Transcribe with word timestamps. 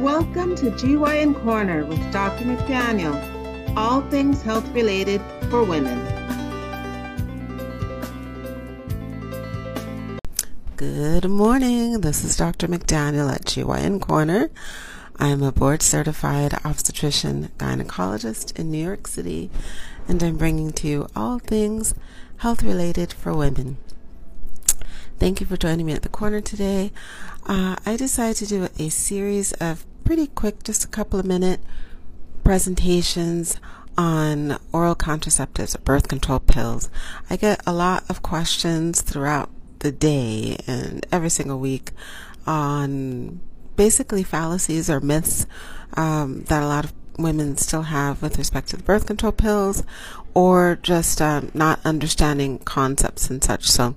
Welcome 0.00 0.54
to 0.56 0.70
GYN 0.72 1.42
Corner 1.42 1.86
with 1.86 2.12
Dr. 2.12 2.44
McDaniel, 2.44 3.16
all 3.78 4.02
things 4.10 4.42
health 4.42 4.68
related 4.74 5.22
for 5.48 5.64
women. 5.64 5.98
Good 10.76 11.30
morning. 11.30 12.02
This 12.02 12.24
is 12.24 12.36
Dr. 12.36 12.68
McDaniel 12.68 13.32
at 13.32 13.46
GYN 13.46 14.02
Corner. 14.02 14.50
I 15.18 15.28
am 15.28 15.42
a 15.42 15.50
board 15.50 15.80
certified 15.80 16.52
obstetrician 16.62 17.48
gynecologist 17.56 18.54
in 18.58 18.70
New 18.70 18.84
York 18.84 19.06
City, 19.06 19.50
and 20.06 20.22
I'm 20.22 20.36
bringing 20.36 20.72
to 20.72 20.86
you 20.86 21.06
all 21.16 21.38
things 21.38 21.94
health 22.36 22.62
related 22.62 23.14
for 23.14 23.32
women. 23.32 23.78
Thank 25.18 25.40
you 25.40 25.46
for 25.46 25.56
joining 25.56 25.86
me 25.86 25.94
at 25.94 26.02
the 26.02 26.10
corner 26.10 26.42
today. 26.42 26.92
Uh, 27.46 27.76
I 27.86 27.96
decided 27.96 28.36
to 28.36 28.46
do 28.46 28.68
a 28.78 28.90
series 28.90 29.54
of 29.54 29.86
pretty 30.04 30.26
quick, 30.26 30.62
just 30.62 30.84
a 30.84 30.88
couple 30.88 31.18
of 31.18 31.24
minute 31.24 31.60
presentations 32.44 33.58
on 33.96 34.58
oral 34.72 34.94
contraceptives 34.94 35.74
or 35.74 35.78
birth 35.78 36.08
control 36.08 36.38
pills. 36.38 36.90
I 37.30 37.36
get 37.36 37.62
a 37.66 37.72
lot 37.72 38.04
of 38.10 38.20
questions 38.20 39.00
throughout 39.00 39.48
the 39.78 39.90
day 39.90 40.58
and 40.66 41.06
every 41.10 41.30
single 41.30 41.58
week 41.58 41.92
on 42.46 43.40
basically 43.74 44.22
fallacies 44.22 44.90
or 44.90 45.00
myths 45.00 45.46
um, 45.94 46.44
that 46.44 46.62
a 46.62 46.66
lot 46.66 46.84
of 46.84 46.92
women 47.18 47.56
still 47.56 47.82
have 47.82 48.20
with 48.20 48.36
respect 48.36 48.68
to 48.68 48.76
the 48.76 48.82
birth 48.82 49.06
control 49.06 49.32
pills 49.32 49.82
or 50.34 50.78
just 50.82 51.22
um, 51.22 51.50
not 51.54 51.80
understanding 51.86 52.58
concepts 52.58 53.30
and 53.30 53.42
such. 53.42 53.70
So 53.70 53.96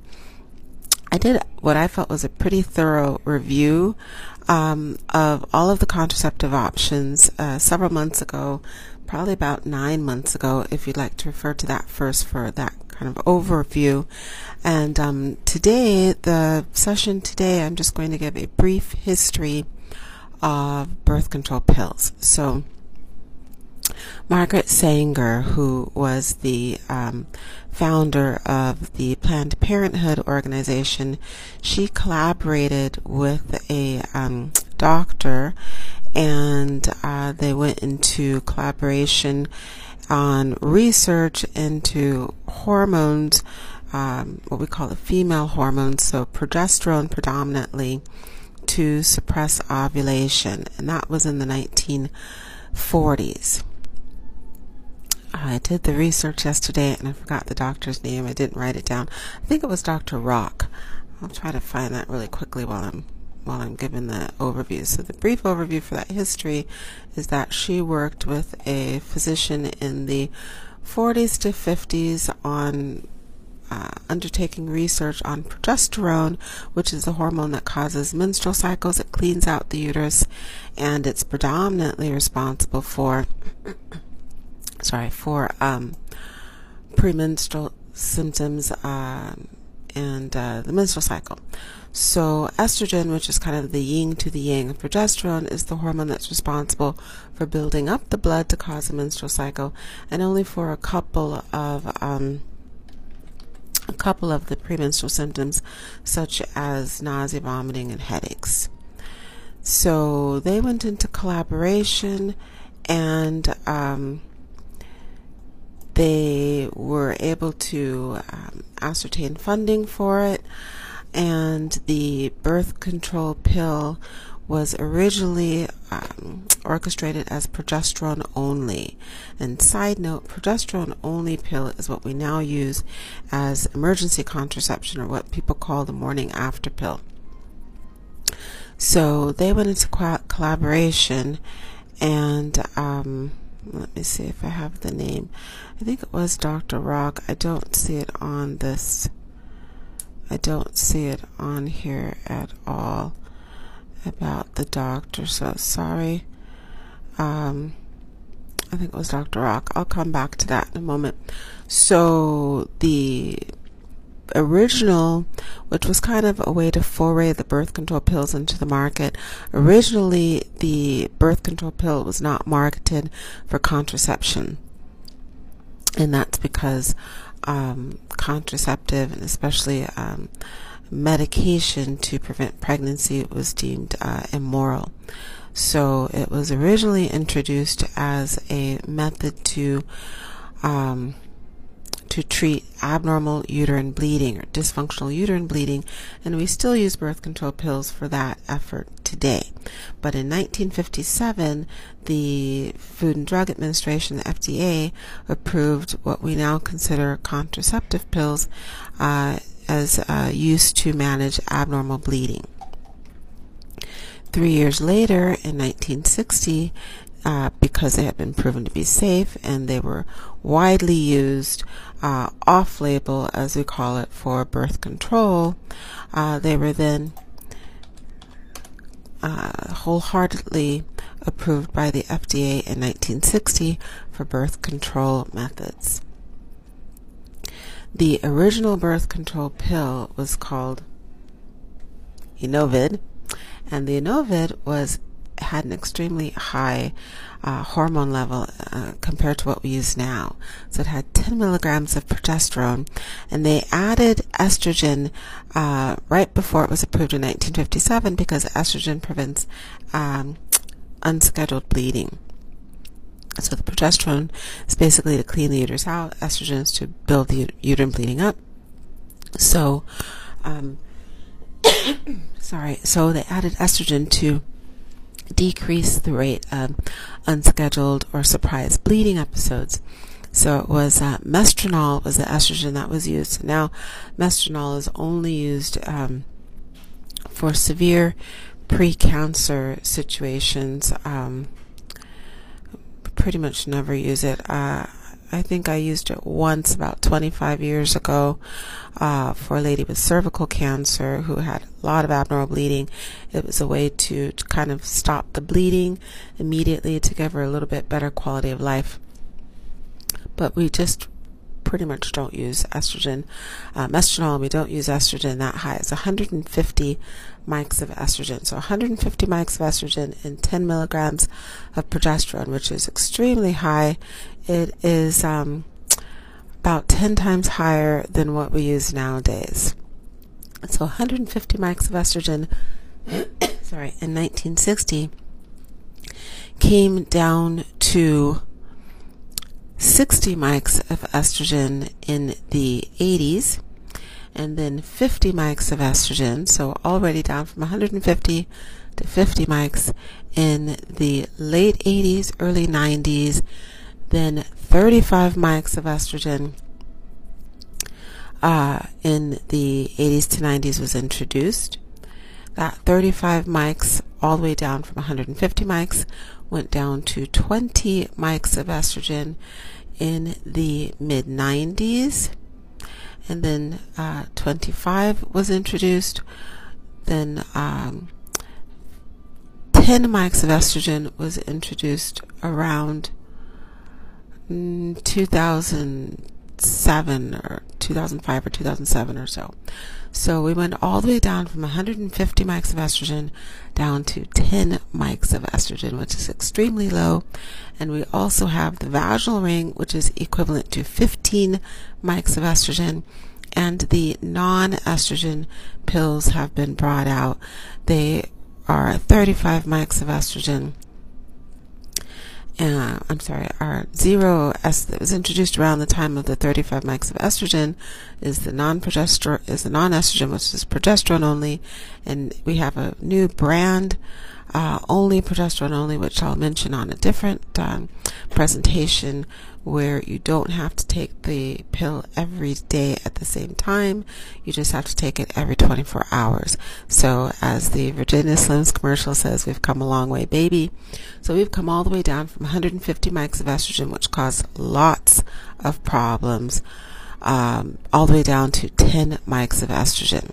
I 1.12 1.18
did 1.18 1.42
what 1.60 1.76
I 1.76 1.88
felt 1.88 2.10
was 2.10 2.24
a 2.24 2.30
pretty 2.30 2.62
thorough 2.62 3.20
review 3.26 3.96
um, 4.48 4.98
of 5.10 5.46
all 5.54 5.70
of 5.70 5.80
the 5.80 5.86
contraceptive 5.86 6.54
options 6.54 7.32
uh, 7.38 7.60
several 7.60 7.92
months 7.92 8.22
ago, 8.22 8.62
probably 9.06 9.34
about 9.34 9.66
nine 9.66 10.04
months 10.04 10.36
ago, 10.36 10.66
if 10.72 10.88
you'd 10.88 10.98
like 10.98 11.18
to 11.18 11.30
refer 11.30 11.54
to 11.54 11.66
that 11.68 11.88
first 11.90 12.26
for 12.26 12.52
that 12.52 12.74
kind 12.90 13.16
of 13.16 13.24
overview. 13.26 14.06
And 14.64 15.00
um, 15.00 15.38
today, 15.46 16.14
the 16.22 16.66
session 16.74 17.22
today, 17.22 17.64
I'm 17.64 17.76
just 17.76 17.94
going 17.94 18.12
to 18.12 18.18
give 18.18 18.36
a 18.36 18.48
brief 18.48 18.94
history 18.94 19.66
of 20.42 21.06
birth 21.06 21.30
control 21.30 21.60
pills. 21.62 22.14
So, 22.20 22.64
Margaret 24.30 24.70
Sanger, 24.70 25.42
who 25.42 25.92
was 25.96 26.36
the 26.36 26.78
um, 26.88 27.26
founder 27.72 28.40
of 28.46 28.94
the 28.94 29.16
Planned 29.16 29.60
Parenthood 29.60 30.20
organization, 30.28 31.18
she 31.64 31.88
collaborated 31.88 33.00
with 33.04 33.60
a 33.72 34.04
um, 34.14 34.52
doctor 34.78 35.56
and 36.14 36.88
uh, 37.02 37.32
they 37.32 37.54
went 37.54 37.80
into 37.80 38.42
collaboration 38.42 39.48
on 40.12 40.56
research 40.62 41.44
into 41.56 42.36
hormones, 42.48 43.44
um, 43.94 44.42
what 44.48 44.60
we 44.60 44.68
call 44.68 44.88
the 44.88 44.96
female 44.96 45.48
hormones, 45.48 46.04
so 46.04 46.28
progesterone 46.28 47.10
predominantly, 47.10 48.00
to 48.68 49.02
suppress 49.02 49.60
ovulation, 49.72 50.66
and 50.78 50.88
that 50.88 51.10
was 51.10 51.26
in 51.26 51.40
the 51.40 51.46
1940s. 51.46 53.64
I 55.34 55.60
did 55.60 55.84
the 55.84 55.94
research 55.94 56.46
yesterday 56.46 56.96
and 56.98 57.08
I 57.08 57.14
forgot 57.14 57.46
the 57.46 57.56
doctor's 57.56 58.04
name. 58.04 58.26
I 58.26 58.34
didn't 58.34 58.60
write 58.60 58.76
it 58.76 58.86
down. 58.86 59.10
I 59.42 59.46
think 59.46 59.64
it 59.64 59.70
was 59.70 59.84
Dr. 59.84 60.18
Rock. 60.18 60.68
I'll 61.22 61.30
try 61.30 61.52
to 61.52 61.60
find 61.60 61.94
that 61.94 62.10
really 62.10 62.28
quickly 62.28 62.66
while 62.66 62.84
I'm 62.84 63.06
while 63.46 63.62
I'm 63.62 63.76
giving 63.76 64.08
the 64.08 64.30
overview. 64.40 64.86
So 64.86 65.02
the 65.02 65.14
brief 65.14 65.44
overview 65.44 65.82
for 65.82 65.96
that 65.96 66.12
history 66.12 66.68
is 67.16 67.28
that 67.28 67.54
she 67.54 67.82
worked 67.82 68.28
with 68.28 68.56
a 68.68 69.00
physician 69.00 69.68
in 69.82 70.06
the 70.06 70.30
40s 70.86 71.38
to 71.40 71.50
50s 71.50 72.34
on 72.44 73.08
uh, 73.72 73.90
undertaking 74.10 74.70
research 74.70 75.22
on 75.24 75.44
progesterone, 75.44 76.40
which 76.74 76.92
is 76.94 77.06
the 77.06 77.14
hormone 77.14 77.52
that 77.52 77.66
causes 77.66 78.14
menstrual 78.14 78.54
cycles. 78.54 79.00
It 79.00 79.12
cleans 79.12 79.48
out 79.48 79.70
the 79.70 79.80
uterus, 79.80 80.26
and 80.78 81.06
it's 81.08 81.24
predominantly 81.24 82.12
responsible 82.12 82.82
for 82.82 83.26
sorry, 84.82 85.10
for 85.10 85.50
um, 85.60 85.96
premenstrual 86.96 87.74
symptoms 87.94 88.72
um, 88.84 89.48
and 89.96 90.36
uh, 90.36 90.62
the 90.62 90.74
menstrual 90.74 91.02
cycle. 91.02 91.40
So, 91.92 92.50
estrogen, 92.58 93.12
which 93.12 93.30
is 93.30 93.40
kind 93.40 93.56
of 93.56 93.72
the 93.72 93.82
yin 93.82 94.16
to 94.18 94.30
the 94.30 94.40
yang 94.40 94.70
of 94.70 94.78
progesterone, 94.78 95.52
is 95.52 95.66
the 95.66 95.78
hormone 95.78 96.08
that's 96.08 96.30
responsible 96.30 96.98
for 97.34 97.46
building 97.46 97.90
up 97.90 98.10
the 98.10 98.18
blood 98.18 98.48
to 98.50 98.58
cause 98.58 98.90
a 98.90 98.96
menstrual 98.96 99.30
cycle, 99.30 99.74
and 100.12 100.22
only 100.22 100.44
for 100.44 100.72
a 100.72 100.78
couple 100.78 101.44
of 101.52 102.02
um, 102.02 102.42
a 103.88 103.94
couple 103.94 104.32
of 104.32 104.46
the 104.46 104.56
premenstrual 104.56 105.10
symptoms, 105.10 105.64
such 106.04 106.44
as 106.56 107.02
nausea, 107.02 107.40
vomiting, 107.40 107.92
and 107.92 108.02
headaches. 108.02 108.70
So 109.62 110.40
they 110.40 110.62
went 110.62 110.86
into 110.86 111.08
collaboration, 111.08 112.36
and 112.86 113.56
um, 113.66 114.22
they 116.00 116.70
were 116.74 117.18
able 117.20 117.52
to 117.52 118.20
um, 118.32 118.64
ascertain 118.82 119.36
funding 119.36 119.86
for 119.86 120.24
it, 120.24 120.42
and 121.14 121.74
the 121.88 122.32
birth 122.42 122.80
control 122.80 123.36
pill 123.36 124.00
was 124.48 124.80
originally 124.80 125.68
um, 125.92 126.48
orchestrated 126.64 127.28
as 127.28 127.48
progesterone 127.48 128.26
only. 128.34 128.98
And 129.42 129.62
side 129.62 130.00
note, 130.00 130.30
progesterone 130.30 130.96
only 131.04 131.36
pill 131.36 131.68
is 131.68 131.90
what 131.90 132.06
we 132.06 132.14
now 132.14 132.40
use 132.40 132.82
as 133.30 133.66
emergency 133.76 134.24
contraception 134.24 135.02
or 135.02 135.06
what 135.06 135.32
people 135.32 135.54
call 135.54 135.84
the 135.84 135.92
morning 135.92 136.32
after 136.32 136.70
pill. 136.70 137.02
So 138.78 139.34
they 139.34 139.52
went 139.52 139.68
into 139.68 139.90
co- 139.90 140.20
collaboration 140.30 141.40
and 142.00 142.58
um, 142.78 143.34
let 143.66 143.96
me 143.96 144.04
see 144.04 144.26
if 144.26 144.44
I 144.44 144.50
have 144.50 144.80
the 144.82 144.92
name. 144.92 145.30
I 145.80 145.84
think 145.84 146.04
it 146.04 146.14
was 146.14 146.38
Dr. 146.38 146.80
Rock. 146.80 147.24
I 147.28 147.34
don't 147.34 147.76
see 147.76 147.98
it 147.98 148.10
on 148.22 148.58
this. 148.58 149.10
I 150.30 150.38
don't 150.38 150.78
see 150.78 151.08
it 151.08 151.22
on 151.38 151.68
here 151.68 152.18
at 152.28 152.52
all 152.66 153.14
about 154.06 154.56
the 154.56 154.66
doctor. 154.66 155.26
So 155.26 155.54
sorry. 155.58 156.24
Um, 157.18 157.74
I 158.72 158.78
think 158.78 158.94
it 158.94 158.98
was 158.98 159.10
Dr. 159.10 159.42
Rock. 159.42 159.72
I'll 159.76 159.86
come 159.86 160.12
back 160.12 160.36
to 160.38 160.48
that 160.48 160.70
in 160.72 160.78
a 160.78 160.82
moment. 160.82 161.16
So 161.68 162.70
the 162.80 163.40
original, 164.36 165.26
which 165.70 165.86
was 165.86 166.00
kind 166.00 166.26
of 166.26 166.42
a 166.46 166.52
way 166.52 166.72
to 166.72 166.84
foray 166.84 167.34
the 167.34 167.44
birth 167.44 167.74
control 167.74 168.00
pills 168.00 168.34
into 168.34 168.58
the 168.58 168.66
market. 168.66 169.18
Originally, 169.54 170.44
the 170.60 171.10
birth 171.20 171.44
control 171.44 171.72
pill 171.72 172.04
was 172.04 172.22
not 172.22 172.48
marketed 172.48 173.10
for 173.48 173.60
contraception. 173.60 174.58
And 175.98 176.14
that's 176.14 176.38
because 176.38 176.96
um, 177.44 178.00
contraceptive 178.10 179.14
and 179.14 179.22
especially 179.22 179.86
um, 179.96 180.30
medication 180.92 181.98
to 181.98 182.20
prevent 182.20 182.62
pregnancy 182.62 183.26
was 183.30 183.54
deemed 183.54 183.96
uh, 184.02 184.24
immoral. 184.32 184.92
So 185.54 186.10
it 186.14 186.30
was 186.30 186.52
originally 186.52 187.08
introduced 187.08 187.84
as 187.96 188.40
a 188.50 188.80
method 188.88 189.44
to 189.46 189.84
um, 190.64 191.16
to 192.20 192.28
treat 192.28 192.66
abnormal 192.84 193.46
uterine 193.48 193.92
bleeding 193.92 194.38
or 194.38 194.44
dysfunctional 194.48 195.14
uterine 195.14 195.48
bleeding, 195.48 195.86
and 196.26 196.36
we 196.36 196.46
still 196.46 196.76
use 196.76 196.96
birth 196.98 197.22
control 197.22 197.52
pills 197.52 197.92
for 197.92 198.08
that 198.10 198.38
effort 198.48 198.88
today. 199.06 199.52
But 200.02 200.16
in 200.16 200.30
1957, 200.30 201.66
the 202.06 202.74
Food 202.78 203.16
and 203.16 203.26
Drug 203.26 203.50
Administration, 203.50 204.18
the 204.18 204.24
FDA, 204.24 204.92
approved 205.30 205.94
what 206.04 206.22
we 206.22 206.36
now 206.36 206.60
consider 206.60 207.18
contraceptive 207.24 208.10
pills 208.12 208.50
uh, 209.00 209.40
as 209.70 210.00
uh, 210.10 210.30
used 210.34 210.76
to 210.78 210.92
manage 210.94 211.40
abnormal 211.50 212.00
bleeding. 212.00 212.46
Three 214.32 214.52
years 214.52 214.82
later, 214.82 215.38
in 215.44 215.58
1960, 215.58 216.74
uh, 217.26 217.50
because 217.60 217.96
they 217.96 218.04
had 218.04 218.18
been 218.18 218.34
proven 218.34 218.64
to 218.66 218.72
be 218.72 218.84
safe 218.84 219.38
and 219.44 219.68
they 219.68 219.80
were 219.80 220.06
widely 220.42 220.94
used 220.96 221.64
uh, 222.02 222.30
off 222.48 222.82
label, 222.82 223.30
as 223.34 223.56
we 223.56 223.64
call 223.64 223.98
it, 223.98 224.10
for 224.10 224.46
birth 224.46 224.82
control, 224.82 225.56
uh, 226.14 226.40
they 226.40 226.56
were 226.56 226.74
then 226.74 227.14
uh, 229.22 229.74
wholeheartedly 229.74 230.84
approved 231.22 231.74
by 231.74 231.92
the 231.92 232.04
FDA 232.04 232.64
in 232.66 232.80
1960 232.80 233.80
for 234.12 234.24
birth 234.24 234.62
control 234.62 235.28
methods. 235.34 236.02
The 237.94 238.20
original 238.24 238.78
birth 238.78 239.10
control 239.10 239.50
pill 239.50 240.12
was 240.16 240.36
called 240.36 240.84
Enovid, 242.40 243.00
and 243.70 243.88
the 243.88 244.00
Enovid 244.00 244.58
was 244.64 245.00
had 245.44 245.66
an 245.66 245.72
extremely 245.72 246.32
high 246.32 246.94
uh, 247.44 247.64
hormone 247.64 248.12
level 248.12 248.48
uh, 248.72 248.94
compared 249.02 249.38
to 249.40 249.48
what 249.48 249.64
we 249.64 249.70
use 249.70 249.96
now. 249.96 250.36
So 250.70 250.82
it 250.82 250.88
had 250.88 251.14
10 251.14 251.38
milligrams 251.38 251.96
of 251.96 252.08
progesterone, 252.08 252.88
and 253.32 253.46
they 253.46 253.66
added 253.72 254.26
estrogen 254.34 255.12
uh, 255.56 255.96
right 256.10 256.34
before 256.34 256.64
it 256.64 256.70
was 256.70 256.84
approved 256.84 257.14
in 257.14 257.22
1957 257.22 258.16
because 258.16 258.46
estrogen 258.46 259.02
prevents 259.02 259.48
um, 259.94 260.38
unscheduled 261.04 261.70
bleeding. 261.70 262.18
So 263.40 263.56
the 263.56 263.64
progesterone 263.64 264.32
is 264.68 264.76
basically 264.76 265.16
to 265.16 265.24
clean 265.24 265.52
the 265.52 265.60
uterus 265.60 265.88
out. 265.88 266.18
Estrogen 266.20 266.62
is 266.62 266.72
to 266.74 266.88
build 266.88 267.30
the 267.30 267.50
uterine 267.62 267.92
bleeding 267.92 268.20
up. 268.20 268.36
So, 269.38 269.84
um, 270.44 270.78
sorry. 272.40 272.80
So 272.84 273.14
they 273.14 273.24
added 273.30 273.54
estrogen 273.54 274.10
to 274.12 274.42
decrease 275.34 275.98
the 276.00 276.12
rate 276.12 276.46
of 276.52 276.76
unscheduled 277.26 278.06
or 278.14 278.24
surprise 278.24 278.78
bleeding 278.78 279.18
episodes. 279.18 279.82
So 280.32 280.60
it 280.60 280.70
was 280.70 281.02
uh, 281.02 281.18
mestranol 281.20 282.04
was 282.04 282.18
the 282.18 282.24
estrogen 282.24 282.74
that 282.74 282.90
was 282.90 283.08
used. 283.08 283.44
Now, 283.44 283.72
mestranol 284.18 284.78
is 284.78 284.90
only 284.96 285.34
used 285.34 285.78
um, 285.88 286.24
for 287.30 287.54
severe 287.54 288.16
pre-cancer 288.68 289.80
situations. 289.82 290.94
Um, 291.04 291.48
pretty 293.16 293.38
much 293.38 293.68
never 293.68 293.94
use 293.94 294.24
it. 294.24 294.40
Uh, 294.50 294.86
I 295.32 295.44
think 295.44 295.70
I 295.70 295.76
used 295.76 296.10
it 296.10 296.26
once 296.26 296.74
about 296.74 297.02
25 297.04 297.62
years 297.62 297.96
ago 297.96 298.40
uh, 298.98 299.34
for 299.34 299.58
a 299.58 299.62
lady 299.62 299.84
with 299.84 299.98
cervical 299.98 300.48
cancer 300.48 301.22
who 301.22 301.36
had 301.36 301.64
a 301.64 301.86
lot 301.86 302.04
of 302.04 302.12
abnormal 302.12 302.48
bleeding. 302.48 302.90
It 303.32 303.46
was 303.46 303.62
a 303.62 303.68
way 303.68 303.90
to, 303.90 304.32
to 304.32 304.46
kind 304.46 304.72
of 304.72 304.84
stop 304.84 305.34
the 305.34 305.42
bleeding 305.42 306.00
immediately 306.40 307.00
to 307.00 307.14
give 307.14 307.34
her 307.34 307.44
a 307.44 307.50
little 307.50 307.68
bit 307.68 307.88
better 307.88 308.10
quality 308.10 308.50
of 308.50 308.60
life. 308.60 309.00
But 310.36 310.56
we 310.56 310.70
just 310.70 311.08
pretty 311.70 311.86
much 311.86 312.12
don't 312.12 312.34
use 312.34 312.64
estrogen. 312.72 313.24
Um, 313.76 313.92
estrogen, 313.92 314.40
we 314.40 314.50
don't 314.50 314.72
use 314.72 314.88
estrogen 314.88 315.38
that 315.38 315.54
high. 315.54 315.76
It's 315.76 315.92
150 315.92 317.00
mics 317.48 317.84
of 317.84 317.90
estrogen. 317.90 318.44
So 318.44 318.56
150 318.56 319.28
mics 319.28 319.60
of 319.60 319.68
estrogen 319.68 320.16
and 320.26 320.42
10 320.42 320.66
milligrams 320.66 321.28
of 321.76 321.88
progesterone, 321.92 322.48
which 322.48 322.72
is 322.72 322.88
extremely 322.88 323.52
high. 323.52 324.00
It 324.48 324.74
is 324.82 325.24
um, 325.24 325.64
about 326.62 326.88
10 326.88 327.14
times 327.14 327.50
higher 327.50 328.02
than 328.10 328.34
what 328.34 328.52
we 328.52 328.64
use 328.64 328.92
nowadays. 328.92 329.76
So 330.68 330.86
150 330.86 331.60
mics 331.60 331.88
of 331.88 331.92
estrogen, 331.92 332.50
sorry, 333.62 333.94
in 334.02 334.16
1960 334.16 335.12
came 336.58 337.04
down 337.04 337.64
to 337.78 338.42
60 339.80 340.36
mics 340.36 340.80
of 340.92 341.02
estrogen 341.12 341.94
in 342.06 342.36
the 342.50 342.84
80s, 343.00 343.62
and 344.36 344.58
then 344.58 344.82
50 344.82 345.32
mics 345.32 345.72
of 345.72 345.80
estrogen, 345.80 346.48
so 346.48 346.76
already 346.84 347.24
down 347.24 347.46
from 347.46 347.62
150 347.62 348.48
to 348.98 349.08
50 349.08 349.46
mics 349.46 349.94
in 350.36 350.76
the 350.90 351.28
late 351.38 351.80
80s, 351.80 352.34
early 352.42 352.68
90s, 352.68 353.42
then 354.10 354.44
35 354.44 355.36
mics 355.36 355.78
of 355.78 355.86
estrogen 355.86 356.52
uh, 358.42 358.80
in 359.02 359.40
the 359.48 359.92
80s 359.98 360.28
to 360.30 360.42
90s 360.42 360.80
was 360.80 360.94
introduced. 360.94 361.78
That 362.56 362.76
35 362.86 363.46
mics, 363.46 364.02
all 364.22 364.38
the 364.38 364.44
way 364.44 364.56
down 364.56 364.84
from 364.84 364.96
150 364.96 365.66
mics, 365.66 366.06
went 366.50 366.72
down 366.72 367.02
to 367.04 367.28
20 367.28 368.06
mics 368.18 368.58
of 368.58 368.68
estrogen 368.68 369.36
in 370.00 370.36
the 370.46 370.94
mid 371.00 371.26
90s. 371.26 372.30
And 373.28 373.44
then 373.44 373.80
uh, 373.98 374.28
25 374.36 375.34
was 375.34 375.50
introduced. 375.50 376.22
Then 377.06 377.44
um, 377.54 378.08
10 379.74 380.06
mics 380.06 380.42
of 380.44 380.50
estrogen 380.50 381.12
was 381.18 381.38
introduced 381.40 382.22
around 382.44 383.10
mm, 384.50 385.04
2007 385.04 387.36
or 387.36 387.64
2005 387.90 388.46
or 388.46 388.50
2007 388.52 389.18
or 389.18 389.26
so. 389.26 389.54
So 390.12 390.44
we 390.44 390.54
went 390.54 390.76
all 390.82 391.02
the 391.02 391.08
way 391.08 391.20
down 391.20 391.48
from 391.48 391.62
150 391.62 392.44
mics 392.44 392.72
of 392.72 392.80
estrogen 392.80 393.32
down 393.74 394.04
to 394.06 394.26
10 394.26 394.80
mics 394.94 395.34
of 395.34 395.44
estrogen, 395.44 396.00
which 396.00 396.14
is 396.14 396.30
extremely 396.30 396.90
low. 396.90 397.24
And 397.80 397.92
we 397.92 398.04
also 398.14 398.46
have 398.46 398.80
the 398.80 398.90
vaginal 398.90 399.42
ring, 399.42 399.72
which 399.72 399.96
is 399.96 400.14
equivalent 400.16 400.72
to 400.72 400.84
15 400.84 401.60
mics 402.04 402.38
of 402.38 402.44
estrogen. 402.44 403.04
And 403.54 403.82
the 403.82 404.18
non 404.22 404.74
estrogen 404.74 405.48
pills 405.88 406.28
have 406.28 406.54
been 406.54 406.76
brought 406.76 407.08
out. 407.08 407.40
They 407.88 408.30
are 408.68 408.98
35 408.98 409.64
mics 409.64 410.02
of 410.02 410.10
estrogen 410.10 410.74
uh, 412.60 413.00
I'm 413.10 413.20
sorry, 413.20 413.48
our 413.60 413.88
zero 413.96 414.54
S 414.64 414.84
that 414.86 415.00
was 415.00 415.14
introduced 415.14 415.58
around 415.58 415.80
the 415.80 415.86
time 415.86 416.18
of 416.18 416.26
the 416.26 416.36
35 416.36 416.84
mics 416.84 417.10
of 417.10 417.18
estrogen 417.18 417.76
is 418.22 418.40
the 418.40 418.52
non-progesterone 418.52 419.48
is 419.48 419.64
the 419.64 419.70
non-estrogen, 419.70 420.32
which 420.32 420.54
is 420.54 420.66
progesterone 420.66 421.24
only, 421.24 421.62
and 422.06 422.34
we 422.44 422.58
have 422.58 422.76
a 422.76 422.96
new 423.00 423.30
brand 423.30 423.98
uh, 424.54 424.80
only 424.90 425.22
progesterone 425.22 425.72
only, 425.72 425.98
which 425.98 426.24
I'll 426.24 426.36
mention 426.36 426.74
on 426.74 426.90
a 426.90 426.96
different 426.96 427.58
um, 427.60 427.90
presentation, 428.30 429.26
where 429.64 430.02
you 430.04 430.20
don't 430.20 430.50
have 430.52 430.76
to 430.76 430.88
take 430.88 431.22
the 431.24 431.64
pill 431.72 432.04
every 432.16 432.54
day 432.70 432.98
at 433.06 433.16
the 433.16 433.26
same 433.26 433.54
time. 433.54 434.06
You 434.44 434.54
just 434.54 434.72
have 434.72 434.86
to 434.86 434.96
take 434.96 435.20
it 435.20 435.38
every 435.38 435.56
24 435.56 436.08
hours. 436.12 436.58
So, 436.88 437.32
as 437.42 437.72
the 437.72 437.92
Virginia 437.92 438.36
Slims 438.36 438.74
commercial 438.74 439.14
says, 439.14 439.46
we've 439.46 439.62
come 439.62 439.82
a 439.82 439.88
long 439.88 440.10
way, 440.10 440.26
baby. 440.26 440.72
So, 441.22 441.36
we've 441.36 441.52
come 441.52 441.70
all 441.70 441.84
the 441.84 441.90
way 441.90 442.02
down 442.02 442.28
from 442.28 442.44
150 442.44 443.12
mics 443.12 443.40
of 443.40 443.46
estrogen, 443.48 443.92
which 443.92 444.12
caused 444.12 444.48
lots 444.58 445.24
of 445.60 445.84
problems, 445.84 446.64
um, 447.22 447.78
all 447.94 448.08
the 448.08 448.14
way 448.14 448.24
down 448.24 448.52
to 448.52 448.70
10 448.70 449.20
mics 449.28 449.62
of 449.62 449.70
estrogen. 449.70 450.32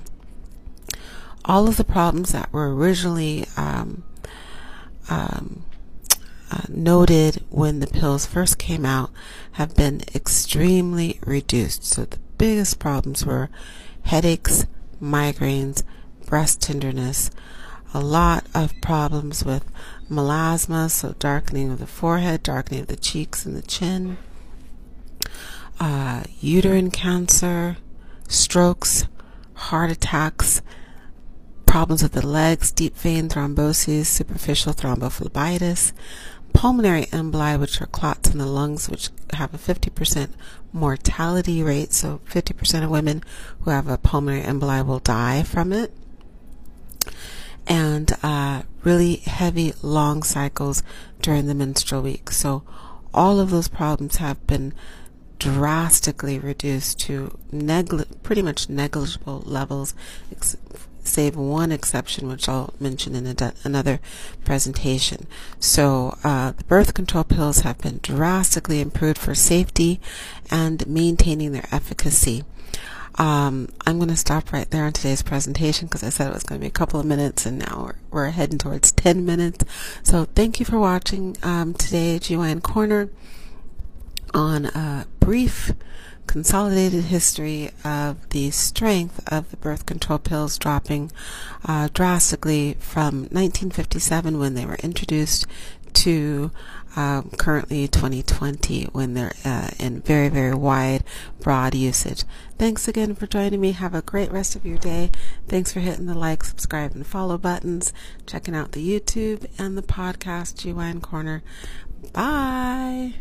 All 1.46 1.68
of 1.68 1.76
the 1.76 1.84
problems 1.84 2.32
that 2.32 2.52
were 2.52 2.74
originally 2.74 3.46
um, 3.56 4.02
um, 5.08 5.64
uh, 6.50 6.62
noted 6.68 7.44
when 7.50 7.80
the 7.80 7.86
pills 7.86 8.26
first 8.26 8.58
came 8.58 8.84
out 8.84 9.10
have 9.52 9.74
been 9.74 10.02
extremely 10.14 11.20
reduced. 11.24 11.84
So 11.84 12.04
the 12.04 12.18
biggest 12.36 12.78
problems 12.78 13.24
were 13.24 13.48
headaches, 14.02 14.66
migraines, 15.00 15.82
breast 16.26 16.60
tenderness, 16.60 17.30
a 17.94 18.00
lot 18.00 18.44
of 18.54 18.78
problems 18.80 19.44
with 19.44 19.64
melasma, 20.10 20.90
so 20.90 21.14
darkening 21.18 21.70
of 21.70 21.78
the 21.78 21.86
forehead, 21.86 22.42
darkening 22.42 22.80
of 22.80 22.86
the 22.88 22.96
cheeks 22.96 23.46
and 23.46 23.56
the 23.56 23.62
chin, 23.62 24.18
uh, 25.78 26.24
uterine 26.40 26.90
cancer, 26.90 27.76
strokes, 28.28 29.06
heart 29.54 29.90
attacks, 29.90 30.60
problems 31.66 32.02
with 32.02 32.12
the 32.12 32.26
legs, 32.26 32.70
deep 32.70 32.96
vein 32.96 33.28
thrombosis, 33.28 34.06
superficial 34.06 34.72
thrombophlebitis, 34.72 35.92
pulmonary 36.52 37.04
emboli, 37.06 37.58
which 37.60 37.80
are 37.82 37.86
clots 37.86 38.30
in 38.30 38.38
the 38.38 38.46
lungs, 38.46 38.88
which 38.88 39.10
have 39.34 39.52
a 39.52 39.58
50% 39.58 40.30
mortality 40.72 41.62
rate. 41.62 41.92
So 41.92 42.20
50% 42.30 42.84
of 42.84 42.90
women 42.90 43.22
who 43.60 43.70
have 43.70 43.88
a 43.88 43.98
pulmonary 43.98 44.42
emboli 44.42 44.86
will 44.86 45.00
die 45.00 45.42
from 45.42 45.72
it. 45.72 45.92
And 47.66 48.16
uh, 48.22 48.62
really 48.84 49.16
heavy, 49.16 49.74
long 49.82 50.22
cycles 50.22 50.82
during 51.20 51.46
the 51.46 51.54
menstrual 51.54 52.02
week. 52.02 52.30
So 52.30 52.62
all 53.12 53.40
of 53.40 53.50
those 53.50 53.68
problems 53.68 54.16
have 54.16 54.46
been 54.46 54.72
drastically 55.38 56.38
reduced 56.38 57.00
to 57.00 57.36
negli- 57.50 58.04
pretty 58.22 58.42
much 58.42 58.68
negligible 58.68 59.42
levels, 59.44 59.94
ex- 60.32 60.56
save 61.06 61.36
one 61.36 61.72
exception, 61.72 62.28
which 62.28 62.48
I'll 62.48 62.74
mention 62.80 63.14
in 63.14 63.24
de- 63.34 63.54
another 63.64 64.00
presentation. 64.44 65.26
So, 65.60 66.16
uh, 66.24 66.52
the 66.52 66.64
birth 66.64 66.94
control 66.94 67.24
pills 67.24 67.60
have 67.60 67.78
been 67.78 68.00
drastically 68.02 68.80
improved 68.80 69.18
for 69.18 69.34
safety 69.34 70.00
and 70.50 70.86
maintaining 70.86 71.52
their 71.52 71.68
efficacy. 71.72 72.44
Um, 73.18 73.68
I'm 73.86 73.96
going 73.96 74.10
to 74.10 74.16
stop 74.16 74.52
right 74.52 74.70
there 74.70 74.84
on 74.84 74.92
today's 74.92 75.22
presentation 75.22 75.86
because 75.86 76.02
I 76.02 76.10
said 76.10 76.28
it 76.28 76.34
was 76.34 76.42
going 76.42 76.60
to 76.60 76.64
be 76.64 76.68
a 76.68 76.70
couple 76.70 77.00
of 77.00 77.06
minutes 77.06 77.46
and 77.46 77.58
now 77.58 77.84
we're, 77.86 77.94
we're 78.10 78.30
heading 78.30 78.58
towards 78.58 78.92
10 78.92 79.24
minutes. 79.24 79.64
So 80.02 80.26
thank 80.34 80.60
you 80.60 80.66
for 80.66 80.78
watching 80.78 81.36
um, 81.42 81.72
today, 81.72 82.18
GYN 82.18 82.62
Corner 82.62 83.08
on 84.34 84.66
a 84.66 85.06
brief 85.18 85.72
consolidated 86.26 87.04
history 87.04 87.70
of 87.84 88.28
the 88.30 88.50
strength 88.50 89.20
of 89.32 89.50
the 89.50 89.56
birth 89.56 89.86
control 89.86 90.18
pills 90.18 90.58
dropping 90.58 91.12
uh, 91.64 91.88
drastically 91.92 92.76
from 92.78 93.22
1957 93.30 94.38
when 94.38 94.54
they 94.54 94.66
were 94.66 94.78
introduced 94.82 95.46
to 95.92 96.50
um, 96.96 97.30
currently 97.36 97.86
2020 97.86 98.84
when 98.92 99.14
they're 99.14 99.34
uh, 99.44 99.68
in 99.78 100.00
very, 100.00 100.28
very 100.28 100.54
wide, 100.54 101.04
broad 101.40 101.74
usage. 101.74 102.24
Thanks 102.58 102.88
again 102.88 103.14
for 103.14 103.26
joining 103.26 103.60
me. 103.60 103.72
Have 103.72 103.94
a 103.94 104.02
great 104.02 104.32
rest 104.32 104.56
of 104.56 104.64
your 104.64 104.78
day. 104.78 105.10
Thanks 105.46 105.72
for 105.72 105.80
hitting 105.80 106.06
the 106.06 106.14
like, 106.14 106.42
subscribe, 106.42 106.94
and 106.94 107.06
follow 107.06 107.36
buttons, 107.36 107.92
checking 108.26 108.54
out 108.54 108.72
the 108.72 108.86
YouTube 108.86 109.46
and 109.58 109.76
the 109.76 109.82
podcast, 109.82 110.54
GYN 110.64 111.02
Corner. 111.02 111.42
Bye. 112.12 113.14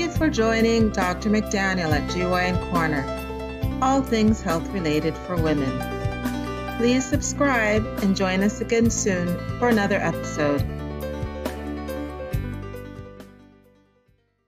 You 0.00 0.10
for 0.10 0.30
joining 0.30 0.88
Dr. 0.88 1.28
McDaniel 1.28 1.92
at 1.92 2.08
GYN 2.10 2.58
Corner. 2.70 3.04
All 3.82 4.00
things 4.00 4.40
health 4.40 4.66
related 4.68 5.14
for 5.14 5.36
women. 5.36 5.70
Please 6.78 7.06
subscribe 7.06 7.84
and 8.02 8.16
join 8.16 8.42
us 8.42 8.62
again 8.62 8.88
soon 8.88 9.36
for 9.58 9.68
another 9.68 9.96
episode. 9.96 10.79